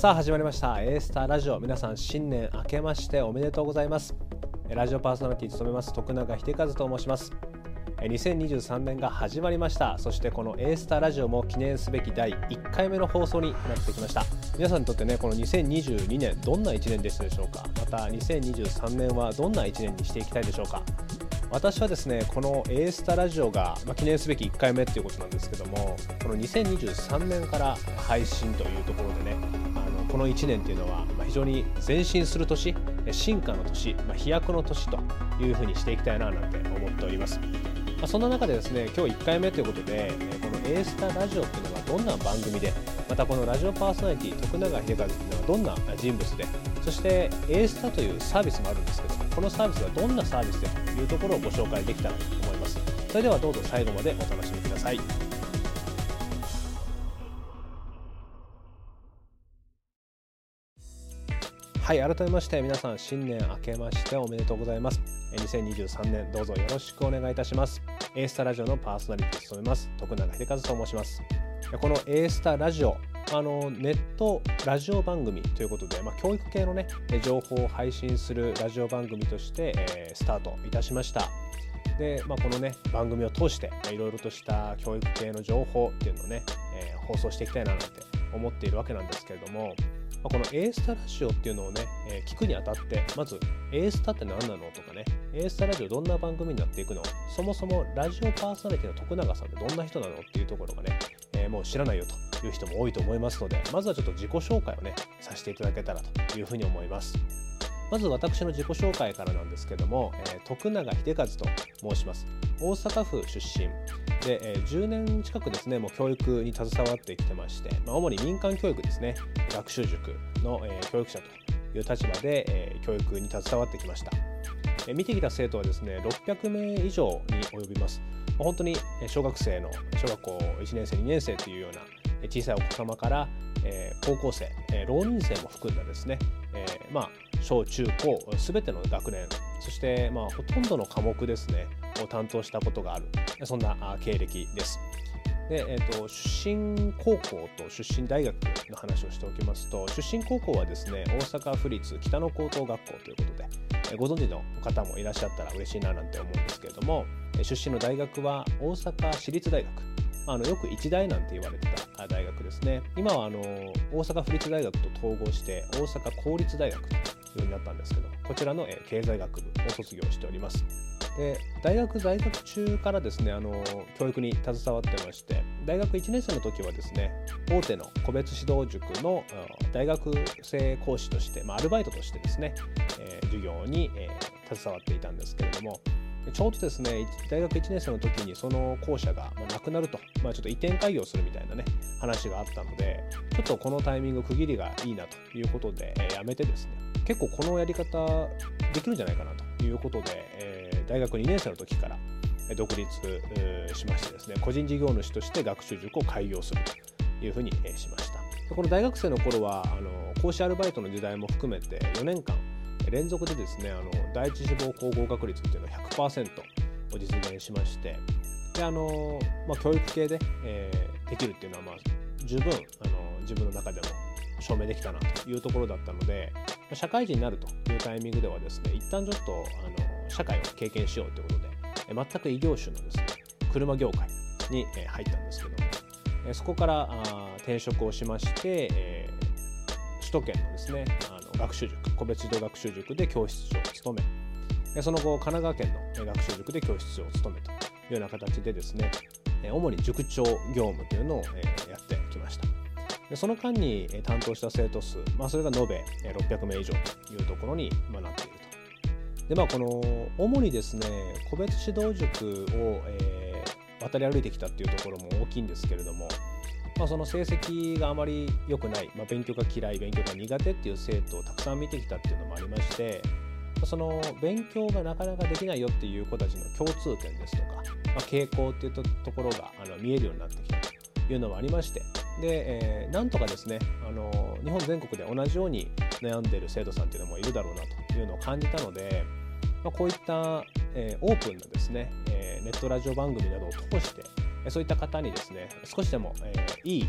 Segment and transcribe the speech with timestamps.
[0.00, 0.80] さあ始まりました。
[0.80, 1.60] A スターラジオ。
[1.60, 4.14] 皆さん新年明けましておめでとうございます。
[4.70, 5.92] ラジオパーソナリティ務めます。
[5.92, 7.30] 徳永秀和と申します。
[7.98, 9.98] 2023年が始まりました。
[9.98, 14.24] そしてこの A スターラジオも記念すべき第1回目の放送になってきました。
[14.56, 17.62] 皆さんにとってねこの2022年どんな1年でしたでしょうか？
[17.78, 20.82] また2023年はどんな1年にしていきたいでしょうか？
[21.50, 29.59] 私はですねこの A スタラジオが、まあ、記念すべき1回目っていうことなんですけどもこの2023年から配信というところでね
[30.10, 32.74] この1年っていうのは、非常に前進する年
[33.12, 34.98] 進化の年、ま、飛躍の年と
[35.40, 37.38] いうふうにしていきたいななんて思っております、
[38.00, 42.72] ま、そんな中でですね今日1回目ということでこの A スタラジオっていうのはどんな番組で
[43.08, 46.46] またこのラジオパーソナリティ徳永秀和っていうのはどんな人物で
[46.82, 52.78] そして A スタというサービスもあるんですけどこのサービスはどんなサービスでというところをご紹介できたらと思います。
[53.08, 55.00] それではどうぞ最後までお楽しみください。
[61.90, 65.00] はい改めまして皆さん新年明けましておめでとうございます。
[65.32, 67.82] 2023年どうぞよろしくお願いいたします。
[68.14, 69.90] A スタラジオのパーソナリティを務めます。
[69.98, 71.20] 徳永秀和と申します。
[71.80, 72.96] この A スタラジオ
[73.32, 76.86] あのネットラジオ番組ということで、まあ、教育系のね
[77.24, 81.28] 情報を配信するラジオ番組として、えー、スタートいたしました。
[81.98, 86.44] で、まあ、このね番組を通していろいろとした教育系の情報っていうのをね、
[86.76, 87.86] えー、放送していきたいななんて
[88.32, 89.74] 思っているわけなんですけれども、
[90.22, 93.38] ま、この A スタラジオっていうのをね、え、聞くにあたってまず
[93.72, 97.02] A スタって何なのとかね A スタラジオどんな番組になっていくの
[97.34, 100.98] そもそもラジオパーソナリティの徳永さんってどんな人なのっていうところがね、
[101.32, 107.14] え、もう知らないよという人も多いと思いますのでまずはちょっと自己紹介をねさせていただけたらというふうに思います。
[107.90, 111.44] まず私の自己紹介からなんですけども、え、徳永秀和と
[111.90, 112.24] 申します。
[112.60, 113.68] 大阪府出身。
[114.20, 119.14] で、えー、10年近くですねもう教育に携わってきてまして、まあ、主に民間教育ですね。
[119.52, 124.10] 学習塾の、えー、教育者という立場で、えー、教育に携わってきました、
[124.86, 128.02] えー、見てきた生徒はですね600名以上に及びます。
[128.38, 131.82] 本当に小学生の小学校1年生2年生というような
[132.28, 133.28] 小さいお子様から、
[133.64, 136.18] えー、高校生、えー、浪人生も含んだですね、
[136.54, 137.10] えー、まあ、
[137.42, 139.26] 小中高すべての学年
[139.60, 141.66] そして、まあ、ほとんどの科目ですね。
[142.02, 143.06] を担当したことがある。
[143.44, 144.78] そんな経歴です。
[145.50, 148.34] で、えーと、出身高校と出身大学
[148.70, 157.04] の話をしておきますと出身高校はですね大阪府立北野高等学校ということで、ご存知の方もいらっしゃったら嬉しいななんて思うんですけれども
[157.42, 159.72] 出身の大学は大阪市立大学
[160.28, 162.82] あのよく一大なんて言われてた大学ですね。
[162.96, 167.04] 今はあの大阪府立大学と統合して大阪公立大学というよ
[167.38, 170.64] うになったんですけどこちらの経済学部を卒業しております。
[171.16, 173.62] で大学在学中からですねあの
[173.98, 177.12] 教育に携わってまして大学1年生の時はですね
[177.50, 179.24] 大手の個別指導塾の
[179.72, 180.12] 大学
[180.42, 182.54] 生講師として、まあ、アルバイトとしてですね、
[183.00, 185.80] えー、授業に、えー、携わっていたんですけれども
[186.32, 191.64] ちょうどですね大学1年生の時にその校舎がなくなると、まあ、ちょっと移転開業するみたいなね
[192.00, 193.02] 話があったので
[193.34, 196.72] ちょっとこのタイミング区切りがいいなということで、えー、やめてですね
[197.04, 198.06] 結構このやり方
[198.72, 200.04] できるんじゃないかなということで、
[200.34, 200.59] え、
[200.90, 201.96] 大学2年生の時から
[202.56, 202.84] 独立
[203.72, 206.60] しましてですね個人事業主として学習塾を開業する
[207.20, 208.54] というふうにしました。
[208.54, 209.90] この大学生の頃はあの
[210.20, 212.36] 講師アルバイトの時代も含めて4年間
[212.90, 216.26] 連続でですねあの第一志望校合格率っていうのは100%
[216.92, 217.96] を実現しまして
[218.54, 221.76] であの、まあ、教育系で、えー、できるっていうのは、まあ、
[222.24, 223.86] 十分あの自分の中でも
[224.40, 226.32] 証明できたなというところだったので
[226.72, 233.06] 社会人になるというタイミングではですね一旦ちょっとあの社会を経験しようということで全く異業種のですね
[233.52, 234.08] 車業界
[234.50, 235.50] に入ったんですけど
[236.28, 236.88] もそこから
[237.38, 239.08] 転職をしまして、
[240.00, 244.00] 首都圏のですねあの学習塾個別指導学習塾で教室長を務
[244.74, 247.54] めその後神奈川県の学習塾で教室長を務めとい
[247.90, 248.90] うような形でですね
[249.50, 250.22] 主に塾長
[250.54, 252.46] 業務というのをやってきました。
[253.08, 256.72] でその間に担当した生徒数、まあ、それが延べ600名以上
[257.06, 258.29] というところになってい
[259.30, 259.66] でまあこの
[260.18, 260.86] 主にですね
[261.30, 266.08] 個別指導塾を、えー、渡り歩いてきたっていうところも大きいんですけれども
[266.78, 273.02] まあ、その成績があまり良くない、まあ、勉強が嫌い勉強が苦手っていう生徒をたくさん見てきたっていうのもありまして
[273.64, 280.56] その勉強がなかなかできないよっていう子たちの共通点ですとか、まあ、傾向っていうところがあの見えるようになってきた
[281.06, 281.80] というのもありまして
[282.22, 289.04] で、えー、なんとかですねあの日本全国で同じように悩んでる生徒さんっていうのもいるだろうなというのを感じたので、
[289.64, 294.02] まあ、こういった、えー、オープンなですね、えー、ネットラジオ番組などを通して
[294.48, 296.88] そういった方にですね少しでも、えー、いい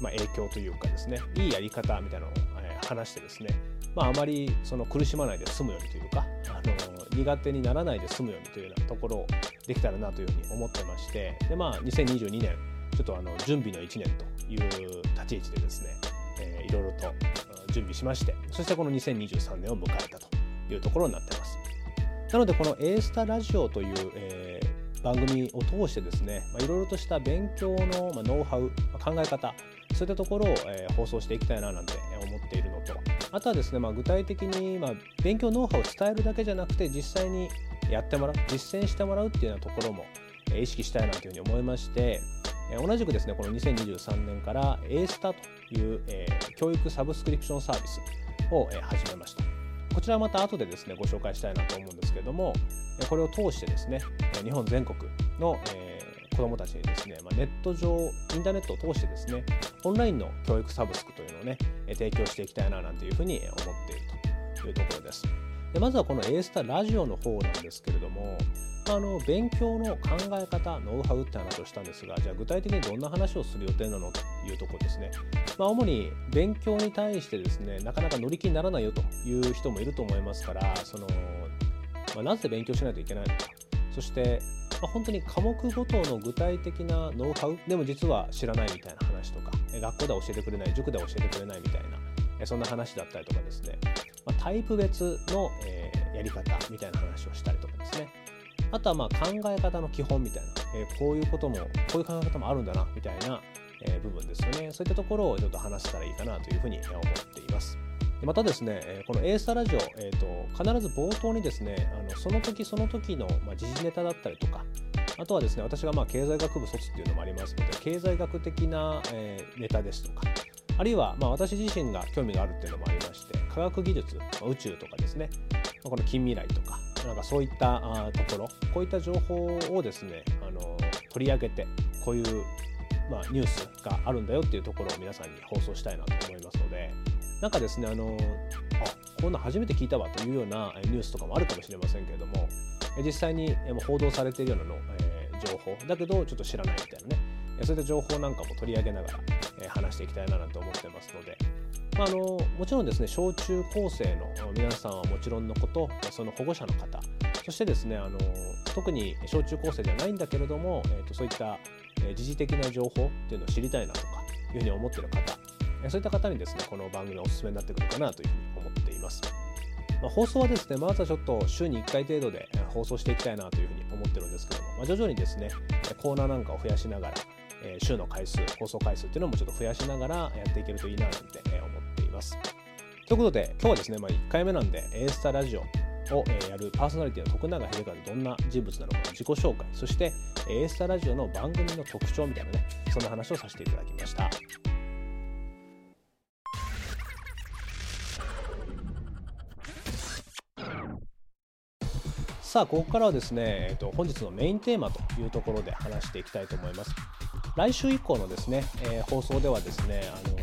[0.00, 3.48] まあ、影響というかですねいいやり方みたいなのを、え話してですね、
[3.94, 9.26] まあ、あまりその苦しまないで済むようにというかあの苦手にならないで済むようにというようなところを
[9.66, 12.56] できたらなというふうに思ってましてで、まあ、2022年
[12.96, 15.90] ちょっとあの準備の1年という立ち位置でですね、
[16.68, 17.12] いろいろと
[17.72, 20.28] 準備しましてそしてこの2023年を迎えたと
[20.72, 21.47] いうところになってます。
[22.32, 29.54] なのでこの A スタラジオという、えー、番組を通してですねいろいろとした勉強の、まあ、ノウハウ、まあ、考え方
[29.94, 32.94] そういったところを、えー、放送していきたいななんて思っているのと
[33.32, 34.92] あとはですね、まあ、具体的に、まあ、
[35.22, 37.48] 勉強ノウハウを伝えるだけじゃなくて実際に
[37.90, 40.04] やってもらう実践してもらうっていうようなところも、
[40.50, 42.20] えー、意識したいなというふうに思いまして、
[42.70, 45.38] えー、同じくですねこの2023年から A スタと
[45.70, 48.00] いう、えー、教育サブスクリプションサービス
[48.50, 49.57] を、えー、始めました。
[49.98, 52.52] こちらはまた後でですねご紹介したいなと思うんですけれども
[53.10, 54.00] これを通してですね
[54.44, 54.96] 日本全国
[55.40, 59.44] の、えー、子どもたちにですね、まあ、ネット上インターネットを通してですね
[59.82, 61.58] オンラインの教育サブスクというのをね
[61.88, 63.54] 提供していきたいななんていうふうに思っ
[63.88, 64.02] ている
[64.54, 65.24] というところです。
[65.72, 68.38] でまずはこの A スタラジオの方なんですけれども
[68.88, 75.10] まあの勉強の考え方ノウハウって話をしたんですがじゃあ具体的にどんな話をする予定なのというところですね、
[75.58, 81.06] まあ、主に勉強に対してですねなかなか乗り気にならないよという人もいると思いますからその、
[82.14, 83.40] まあ、なぜ勉強しないといけないのか
[83.94, 84.40] そして、
[84.80, 91.82] まあ、本当に科目ごとの具体的なノウハウでも実は知らないみたいな話とか学校では教えてくれない塾では教えてくれないみたい
[92.40, 93.76] なそんな話だったりとかですね、
[94.28, 98.08] まあ、タイプ別の、えー、やり方みたいな話をしたりとかですね。
[98.70, 101.62] あとはまあ考え方の基本みたいな、えー、こういうこともこ
[101.94, 103.40] ういう考え方もあるんだなみたいな、
[103.86, 104.70] え、部分ですよね。
[104.72, 107.02] そういったところをちょっと話せたらいいかなというふうに思っ
[107.32, 107.78] ています。
[108.22, 114.64] またですね、この A スタラジオ、えーと、必ず冒頭にですね、あのその時その時の、ま、時事ネタだったりとか、
[115.16, 120.28] あとはですね、私がまあ経済学部卒っていうのもありますので、経済学的な、え、ネタですとか、
[120.76, 124.16] あるいはまあ私自身が興味があるっていうのもありまして、科学技術、
[124.48, 125.28] 宇宙とかですね、
[125.82, 127.80] この近未来とか、なんかそういった
[128.28, 130.76] ところこういった情報をですねあの
[131.10, 131.66] 取り上げて
[132.04, 132.44] こういう、
[133.10, 136.92] まあ、ニュースがあるんだよっていうところを皆さんに放送したいなと思いますので
[137.40, 138.16] なんかですねあの
[138.74, 142.48] あこんな初めて聞いたわというようなニュースとかもあるかもしれませんけれども
[143.04, 143.56] 実際に
[143.86, 149.18] 報道されているようなの、えー、情報だけどちょっと知らないみたいなねそういった情報なんかも取り上げながら、
[149.68, 151.36] 話していきたいなと思ってますので
[151.98, 157.00] まあ、あのもちろんですね小中高生の皆さんはもちろんのことその保護者の方
[157.44, 158.16] そしてですねあの
[158.72, 161.58] 特に小中高生ではないんだけれども、えーと、そういった、
[162.04, 162.92] え、時事的な情報っ
[163.28, 164.06] ていうのを知りたいなとか
[164.54, 169.22] いうふうに思ってる方、そういった方にですねこの番組はおすすめになってくるかなというふうに思っています。
[170.00, 175.48] まあ、放送はですねまずはちょっと週に1回程度で放送していきたいなというふうに思ってるんですけども、まあ、徐々にですね
[176.00, 177.14] コーナーなんかを増やしながら、
[177.82, 181.18] 週の回数放送回数っていうのもちょっと増やしながらやっていけるといいななんて
[181.60, 181.67] 思
[182.18, 182.36] ます。
[183.06, 190.12] ということで今日はですね、まあ、1回目なんで A スタラジオをやるパーソナリティの徳永秀和どんな人物なのかの自己紹介そして
[190.50, 194.30] A スタラジオの番組の特徴みたいなねそんな話をさせていただきました。
[202.42, 206.94] さあここからはですね、えー、と本日のメインテーマというところで話していきたいと思います。
[207.56, 210.34] 来週以降のですね、えー、放送ではですね、あの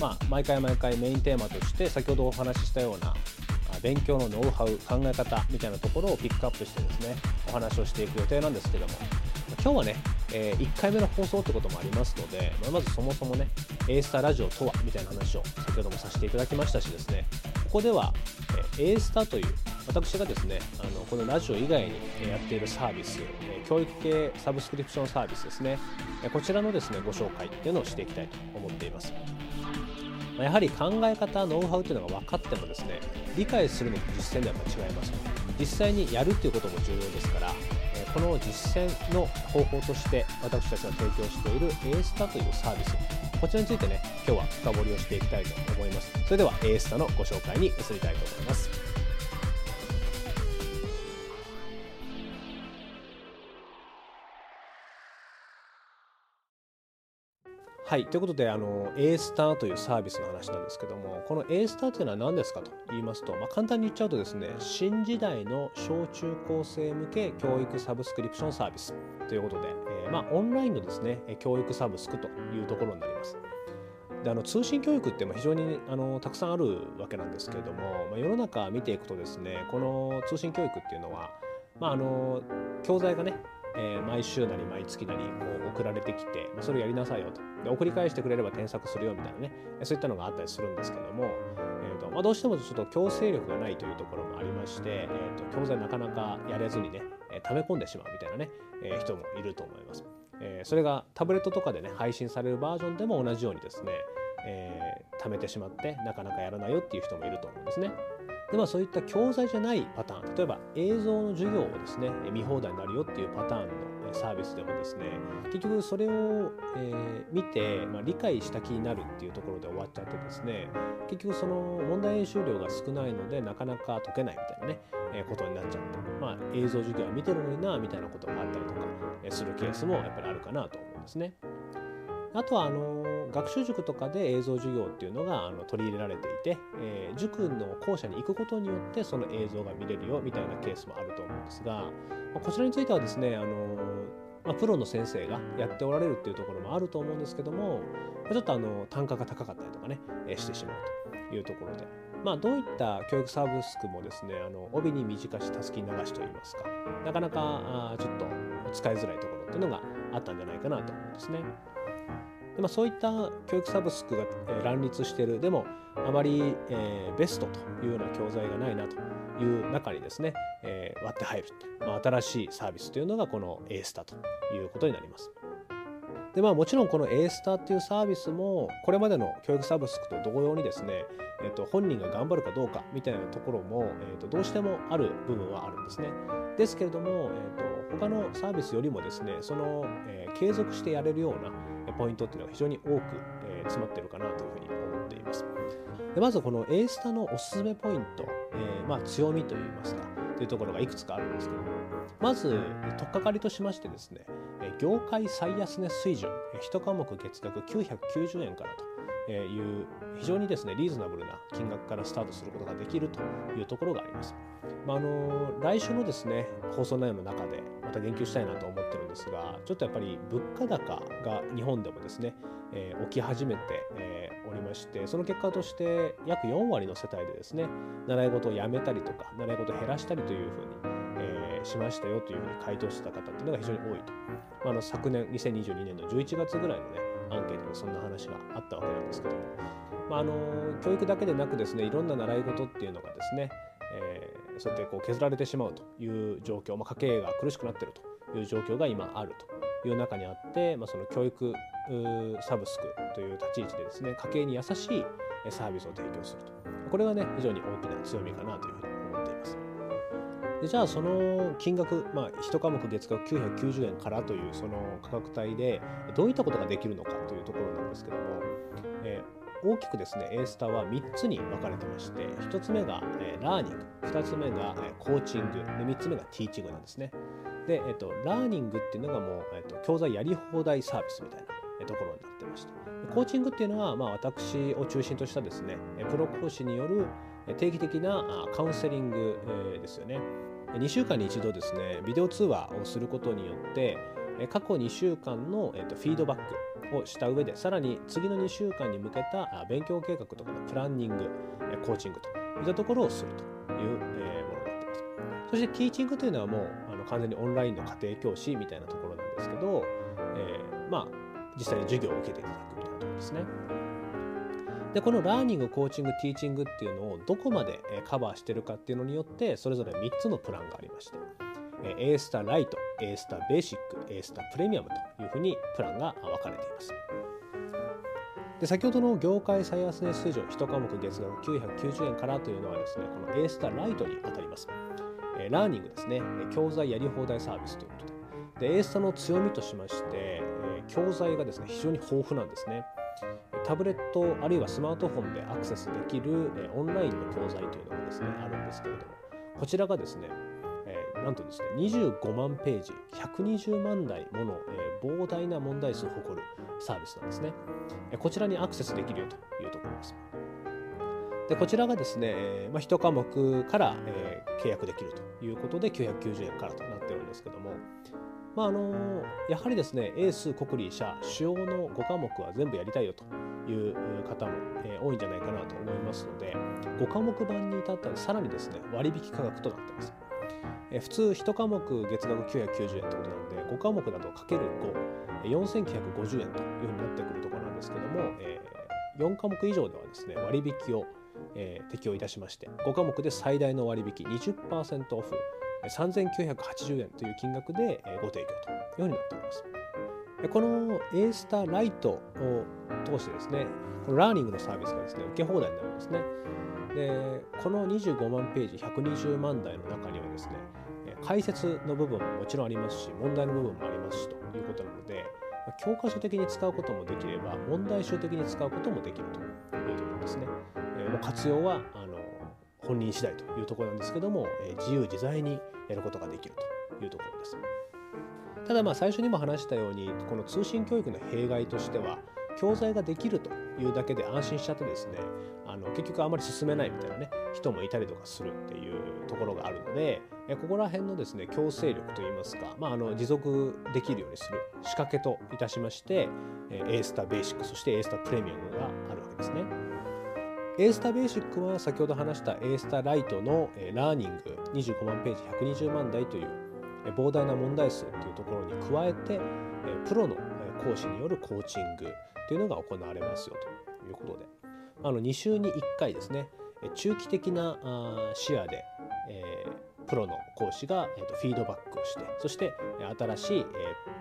[0.00, 3.14] まあ、毎回毎回メインテーマとして先ほどお話ししたような
[3.82, 7.16] 勉強のノウハウ考え方みたいなところをピックアップしてですね
[7.48, 8.94] お話をしていく予定なんですけども
[9.62, 9.96] 今日はね、
[10.32, 13.48] えー、1回目の放送ってこともありますので、まあ、まずそもそもね
[13.88, 17.26] A スターラジオとはみたいな話を先ほどもさせていただきましたしですね
[17.64, 18.12] ここでは、
[18.76, 19.46] えー、A スターという
[19.86, 21.92] 私がですねあのこのラジオ以外に
[22.28, 23.20] やっているサービス、
[23.68, 25.78] 教育系サブスクリプションサービスですね
[26.32, 29.12] こちらのですねご紹介っていうのをしていきたいと思っています。
[30.40, 32.98] まやはり考え方ノウハウというのが分かってもですね
[33.36, 35.12] 理解するのと実践ではやっぱ違います。
[35.58, 37.52] 実際にやるということも重要ですから
[38.14, 41.68] この実践の方法として私たちが提供している
[41.98, 42.96] A スタというサービス
[43.38, 46.10] こちらについてね今日は深掘りをしていきたいと思います。
[46.24, 48.79] それでは A スタのご紹介に移りたいと思います。
[57.90, 68.94] はい、ということであの A スターというサービスの話なんですけどもこの A スターというのは何ですかと言いますと、まあ、簡単に言っちゃうとですね新時代の小中高生向け教育サブスクリプションサービス
[69.28, 69.66] ということで、
[70.04, 73.36] えー、まあ、オンラインのですね教育サブスクというところになります。
[74.22, 81.32] であの通信教育って非常にあのたくさんあるわけなんですけれども、まあ、世の中見ていくとですねこの通信教育っていうのは、
[81.80, 82.40] まあ、あの
[82.84, 83.34] 教材がね
[83.76, 85.24] えー、毎週なり毎月なりこ
[85.66, 87.40] う送られてきて、ま、それをやりなさいよと。
[87.64, 89.52] で送り返してくれれば添削するよみたいなね。
[89.82, 98.50] そういったのがあったりするんですけども、えーとまあ、どうしてもちょっと強制力がないというところもありまして、えーと、教材なかなかやれずにね、えー、溜め込んでしまうみたいなね、
[98.82, 100.04] えー、人もいると思います、
[100.40, 103.92] え、それがタブレットとかでね配信されるバージョンでも同じようにですね、
[104.46, 107.90] えー、貯めてしまってなかなかやらないよっていう人もいると思うんですね。
[108.50, 113.68] でまあそういった教材じゃないパターン例えば映像の授業をですね見放題になるよっていうパターン
[114.06, 115.04] のサービスでもですね
[115.46, 120.68] 結局それを、え、見て、まあ、理解した気になるっていうところで終わっちゃってですね
[121.08, 121.54] 結局その
[121.88, 124.80] 問題演習量が少ないのでなかなか解けないみたいなね、
[125.14, 128.80] え、ことになっちゃってまあ映像授業は見てるのになみたいなことがあったりとか
[129.30, 131.34] するケースもやっぱりあるかなと思うんですね。
[132.32, 141.90] あとはあの学習塾とかで映像授業っていうのがあの取り入れられていて、えー、塾の校舎に行くことによってその映像が見れるよみたいなケースもあると思うんですが、ま
[142.36, 143.76] あ、こちらについてはですねあの、
[144.44, 147.80] まあ、プロの先生がやっておられるっていうところもあると思うんですけども
[148.30, 152.00] ちょっとあの単価が高かったりとかね、えしてしまうというところで。
[152.24, 156.64] まあ、どういった教育サービスもですねあの帯に短したすき流しといいますか
[157.04, 158.26] なかなかあちょっと
[158.72, 159.80] 使いづらいところっていうのが
[160.12, 161.40] あったんじゃないかなと思うんですね。
[162.56, 163.10] でまあ、そういった
[163.46, 164.24] 教育サブスクが、
[164.64, 165.64] 乱立してるでも
[165.96, 168.96] あまり、えー、ベストというような教材がないなと
[169.42, 171.48] いう中にですね、えー、割って入る、
[171.80, 174.14] まあ、新しいサービスというのがこの A スタと
[174.54, 175.30] いうことになります。
[176.34, 181.04] でまあもちろんこの A スターっていうサービスもこれまでの教育サブスクと同様にですね、
[181.42, 186.08] えー、と本人が頑張るかどうかみたいなところも、えー、とどうしてもある部分はあるんですね。
[186.56, 191.50] ですけれども、えー、と他のサービスよりもですねその、えー、継続してやれるような
[191.92, 193.02] ポイントっていうのが非常に多く、
[193.46, 195.44] えー、詰まってるかなというふうに思っています。
[196.14, 200.02] でまずこの A スタのおすすめポイント、えー、まあ強みといいますか
[200.36, 201.68] というところがいくつかあるんですけども
[202.20, 202.50] まず
[202.98, 204.26] 取っかかりとしましてですね
[204.78, 206.30] 業界最安値水準
[206.72, 208.70] 1科目月額990円から
[209.26, 209.86] という
[210.18, 213.20] 非常にですねリーズナブルな金額からスタートすることができると
[213.56, 214.34] いうところがあります。
[214.86, 222.34] まあ、あの来週のですね放送内容の中でまた言及したいなと思ってるんですがちょっとやっぱり物価高が日本でもですね、
[222.72, 223.60] えー、起き始めて、
[223.98, 227.66] えー、おりましてその結果として約4割の世帯でですね
[228.06, 230.66] 習い事をやめたりとか習い事を減らしたりというふうに、
[231.18, 234.12] え、しましたよというふうに回答してた方っていうのが非常に多いと、
[234.64, 239.42] まあ、の昨年2022年の11月ぐらいのねアンケートでそんな話があったわけなんですけども、
[240.08, 240.32] まあ、あの
[240.80, 243.50] 教育だけでなくですねいろんな習い事っていうのがですね、
[243.92, 247.92] えー、そうやってこう削られてしまうという状況、まあ、家計が苦しくなってる
[248.32, 249.32] という状況が今ある
[249.82, 251.52] という中にあって、まあ、その教育
[252.40, 255.04] サブスクという立ち位置でですね家計に優しい
[255.48, 256.52] サービスを提供すると
[256.90, 259.58] これがね非常に大きな強みかなというふうに思っています。
[260.60, 265.80] でじゃあその金額、まあ、1科目月額990円からというその価格帯で
[266.14, 268.22] どういったことができるのかというところなんですけども、
[269.04, 277.10] えー、大きくですね A スタは3つに分かれてまして1つ目が、えー、ラーニング2つ目が、えー、コーチングで3つ目がティーチングなんですね。
[277.66, 281.40] で、えーと、ラーニングっていうのがもう、えーと、教材やり放題サービスみたい
[281.80, 282.72] なところになってまして。
[283.14, 285.76] コーチングっていうのは、まあ、私を中心としたですね
[286.10, 287.06] プロ講師による
[287.56, 290.20] 定期的なカウンセリングですよね。
[290.74, 293.98] 2週間に一度ですねビデオ通話をすることによって
[294.48, 296.54] 過去2週間の、えー、とフィードバック
[296.94, 301.28] をした上でさらに次の2週間に向けた勉強計画とかのプランニング
[301.84, 302.28] コーチングと
[302.60, 303.30] いったところをする
[303.66, 305.50] という、えものになっています。
[305.50, 309.84] そしてティーチングというのはもうあの完全にオンラインの家庭教師みたいなところなんですけど、
[310.36, 311.08] えー、まあ
[311.56, 313.44] 実際に授業を受けていただくみたいなところですね。
[314.94, 321.16] でこのラーニングコーチングティーチングっていうのをどこまでカバーしてるかっていうのによってそれぞれ3つのプランがありまして
[321.98, 326.92] A スタライト A スタベーシック A スタプレミアムというふうにプランが分かれています。
[328.60, 334.68] で先ほどの業界最安値水準1科目月額990円からというのはですねこの A スタライトにあたります。
[335.50, 336.20] ラーニングですね。
[336.52, 338.68] 教材やり放題サービスということで。
[338.68, 340.42] で A スタの強みとしまして
[340.86, 342.84] 教材がですね非常に豊富なんですね。
[343.64, 349.12] タブレットあるいはスマートフォンでアクセスできる、オンラインの教材というのがですねあるんですけれども
[349.58, 350.28] こちらがですね、
[351.24, 356.42] なんとですね25万ページ120万台もの、えー、膨大な問題数を誇る
[356.80, 357.52] サービスなんですね、
[358.10, 360.14] えこちらにアクセスできるよというところです。
[361.48, 367.72] でこちらがですね、えまあ、1科目から、え契約できるということで990円からとなっているんですけども。
[368.56, 373.24] まああのやはりですねエース国理社主要の5科目は全部やりたいよと
[373.70, 373.94] いう
[374.28, 374.52] 方も、
[374.84, 376.56] えー、多いんじゃないかなと思いますので
[376.98, 380.12] 5科目版に至ったらさらにですね割引価格となっています。
[380.90, 381.78] えー、普通1科目
[382.10, 391.06] 月額990円ってことなんで5科目だとかける5 4950円というふうになってくるところなんですけども、えー、4科目以上ではですね割引を、
[391.54, 395.34] えー、適用いたしまして5科目で最大の割引20%オフ
[395.88, 398.46] 3980円という金額でご提供
[398.96, 399.64] というふうになっております。
[400.48, 402.64] この A スターライトを
[403.04, 403.66] 通してですね、
[404.06, 406.20] このラーニングのサービスがですね、受け放題になるんですね。
[406.94, 410.52] で、この25万ページ、120万台の中にはですね、
[411.22, 415.24] 解説の部分ももちろんありますし、問題の部分もありますしということなので、
[415.84, 419.26] 教科書的に使うこともできれば、問題集的に使うこともできる
[419.72, 420.46] というところですね。
[420.46, 422.18] もう活用はあの
[422.78, 424.46] 本人次第というところなんですけども、
[424.78, 426.54] 自由自在にやることができる
[426.98, 427.56] というところです。
[428.66, 432.18] ただまあ最初にも話したようにこの通信教育の弊害としては
[432.58, 435.18] 教材ができるというだけで安心しちゃってですね
[435.66, 440.20] あの結局あまり進めないみたいなね人もいたりとかするっていうところがあるので
[440.60, 446.28] ここら辺のですね強制力といいますか、まあ、あの持続できるようにする仕掛けといたしまして
[446.70, 449.62] A スタベーシックそして A スタプレミアムがあるわけですね。
[450.78, 455.42] A スタベーシックは先ほど話した A スタライトのラーニング25万ページ
[455.82, 456.48] 120万台という
[457.16, 459.40] 膨大な問題数というところに加えて
[460.08, 460.36] プロの
[460.82, 462.06] 講師によるコーチング
[462.50, 463.54] というのが行われますよ
[464.02, 464.46] ということで。
[465.04, 466.48] あの2週に1回ですね
[466.96, 467.78] 中期的な
[468.34, 468.84] 視野で、
[469.30, 472.74] えー、プロの講師が、えーと、フィードバックをしてそして
[473.18, 473.66] 新しい、えー、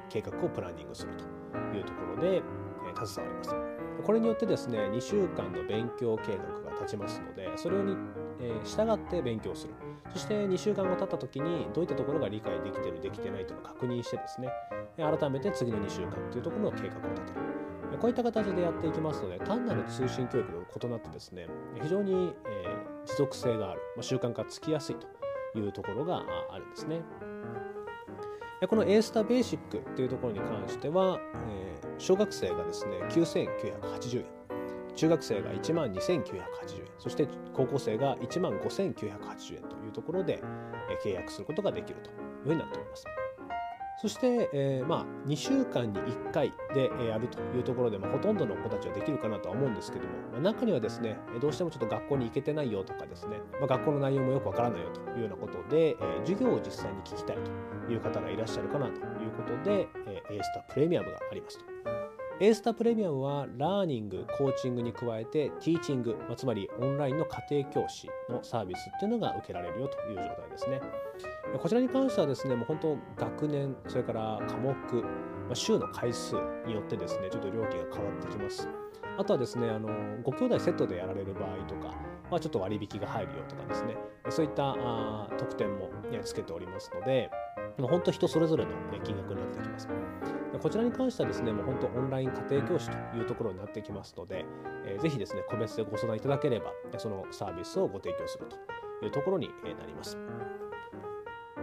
[0.09, 3.55] 計画をプランニングするというところで、えー、携わります。
[4.05, 7.97] これによってですね2週間の勉強計画が立ちますのでそれに、
[8.39, 9.73] えー、従って勉強する。
[10.13, 14.49] そして2週間後経った時にどういったところが理解できてるできてないというのを確認してですね
[14.97, 17.58] 改めて次の2週間というところの計画を立てる。
[17.97, 21.47] こういった形でやっていきますので単なる通信教育と異なってですね
[21.81, 25.07] 非常に、えー、持続性がある、まあ、習慣化つきやすいと
[25.57, 27.01] いうところがあるんですね
[28.67, 34.39] この A スタベーシックというところに関しては、えー、小学生がですね9980円
[34.95, 36.43] 中学生が1万2980円
[36.97, 40.43] そして高校生が1万5980円というところで
[41.05, 43.05] 契約することができるというふうになっております。
[44.01, 57.37] そして、えー、まあ、2週間に1回でやるというところで、まあ、ほとんどの子たちはできるかなとは思うんですけども、まあ、中にはですね、どうしてもちょっと学校に行けてないよとかですね、まあ、学校の内容もよくわからないよというようなことで、えー、授業を実際に聞きたい
[57.87, 58.99] という方がいらっしゃるかなという
[59.35, 61.65] ことで、えー、A スタプレミアムがありますと。
[62.41, 70.79] A スタプレミアムはラーニング、コーチングに加えてティーチング、つまりオンラインの家庭教師のサービスっていうのが受けられるよという状態ですね。
[71.57, 76.35] こちらに関してはですね、もう本当学年、それから科目、まあ、週の回数
[76.65, 78.67] によってですね、ちょっと料金が変わってきます。
[79.17, 79.89] あとはですね、あの
[80.23, 81.93] ご兄弟セットでやられる場合とか、
[82.29, 83.97] まあ、ちょっと割引が入るよとかですね、
[84.29, 87.29] そういったあ特典も、ね、つけておりますので、
[87.77, 89.87] まあ、本当人それぞれの、ね、金額になってきます。
[90.61, 94.45] こちらに関してはですね、もう本当オンライン家庭教師というところになってきますので、
[94.85, 100.17] えー、ぜひですね、個別でご相談いただければ、そのサービスをご提供するというところになります。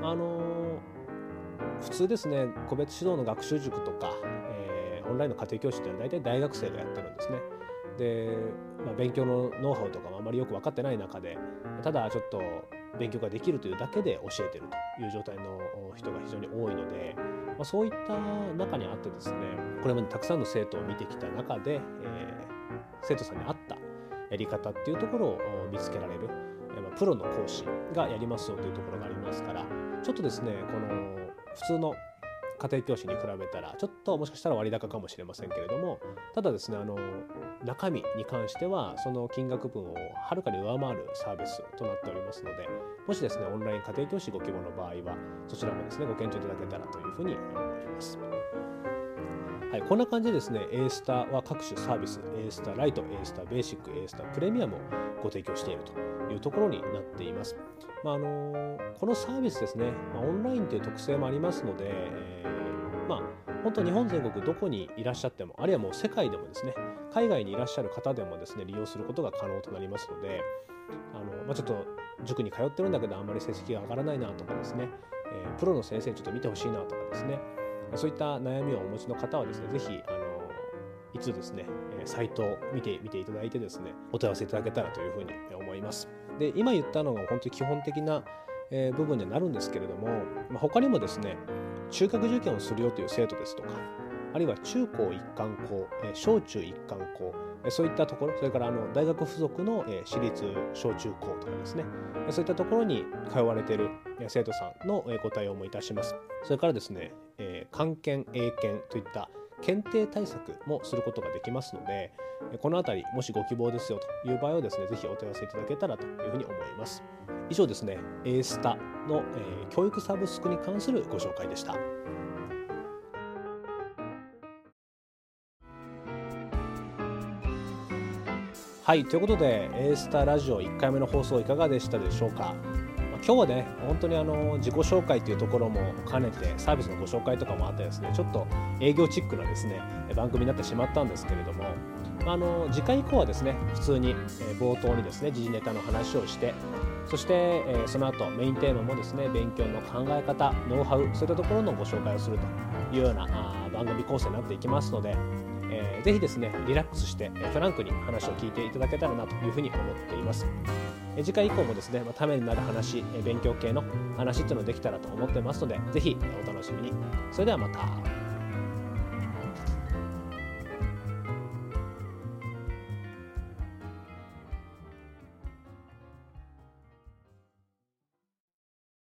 [0.06, 0.80] あの、
[1.80, 4.12] 普通ですね、個別指導の学習塾とか、
[4.50, 7.38] えー、オンラインの家庭教師っていうのは大体大学生がやってるんですね。
[7.98, 8.36] で、
[8.84, 11.36] まあ、勉強のノウハウとかもあまりよく分かってない中で、
[11.82, 12.40] ただちょっと
[12.98, 14.66] 勉強ができるというだけで教えてる
[14.96, 15.60] という状態の
[15.96, 18.16] 人が非常に多いので、まあ、そういった
[18.54, 19.36] 中にあってですね
[19.82, 21.80] これまでたくさんの生徒を見てきた中で、えー、
[23.02, 23.76] 生徒さんに合った
[24.30, 25.38] やり方っていうところを
[25.70, 27.64] 見つけられる、まあ、プロの講師
[27.94, 29.64] がやりますよというところがありますから
[30.06, 30.86] ちょっとですねこの
[31.56, 31.94] 普通の
[32.60, 35.98] 家庭教師に比べたらちょっともしかしたら割高かもしれませんけれども
[36.32, 36.96] ただですねあの
[37.64, 42.68] 中身に関してはその金額分をはるかに上回るサービスとなっておりますので
[43.04, 48.16] もしですねオンライン家庭教師ご希望の場合はそちらもですねご検討いただけたらというふうに思います。
[49.72, 54.78] はい、こんな感じでですね、A スターは各種サービス、A スターライト、A スターベーシック、A スタープレミアムを
[55.24, 55.92] ご提供していると
[56.32, 57.56] いうところになっています。
[58.04, 63.22] まあ、あのこのサービスですね、ま、オンラインという特性もありますので、えー、まあ、
[63.62, 66.74] 本当日本全国どこにいらっしゃっても、あるいはもう世界でもですね、
[67.12, 70.40] 海外にいらっしゃる方でもですね、利用することが可能となりますので、
[71.14, 71.84] あのまあ、ちょっと
[72.24, 74.88] 塾に通ってるんだけどあんまり成績が上がらないなとかですね、
[75.32, 77.38] えー、プロの先生にちょっと見てほしいなとかですね、
[77.94, 80.26] そういった悩みをお持ちの方はですね、ぜひ、あの
[81.14, 81.66] いつですね、
[82.06, 86.08] サイトを見てみていただいてですね、お問い合わせいただけたらというふうに思います。
[86.38, 88.24] で、今言ったのが本当に基本的な
[88.70, 90.08] 部分になるんですけれども、
[90.50, 91.36] まあ、他にもですね、
[91.90, 93.68] 中学受験をするよという生徒ですとか、
[94.34, 97.34] あるいは中高一貫校、小中一貫校、
[97.70, 101.84] そういったところ、それからあの大学付属の私立小中高とかですね、
[102.30, 103.90] そういったところに通われている
[104.28, 106.14] 生徒さんのご対応もいたします。
[106.42, 109.30] それからですね、えー、漢検英検といった
[109.62, 112.12] 検定対策もすることができますので
[112.60, 117.02] この辺りもしご希望ですよという場合はですねぜひお問い合わせいただけたらというふうに思います。
[117.48, 118.76] 以上ですね A スタ
[119.08, 121.76] の、え、教育サブスクに関するご紹介でした。
[128.84, 132.54] はいということで A スタラジオ1回目の放送いかがでしたでしょうか？
[133.26, 138.46] 今日はね本当にあの自己紹介というところも兼ねてサービスのご紹介とかもあってですねちょっと
[138.80, 139.80] 営業チックなですね
[140.14, 141.64] 番組になってしまったんですけれども
[142.24, 144.14] あの次回以降はですね普通に
[144.60, 146.54] 冒頭にですね時事ネタの話をして
[147.08, 152.36] そして、えその後メインテーマもですね勉強の考え方ノウハウそういったところのご紹介をする
[152.90, 155.16] というようなあ番組構成になっていきますので、
[155.70, 160.46] えー、ぜひですねリラックスしてフランクに話を聞いていただけたらなというふうに思っています。
[161.24, 163.82] 次回以降もですね、ま、ためになる話、勉強系の
[164.16, 166.92] 話っていうのできたらと思ってますので、是非お楽しみに。
[167.32, 168.15] それではまた。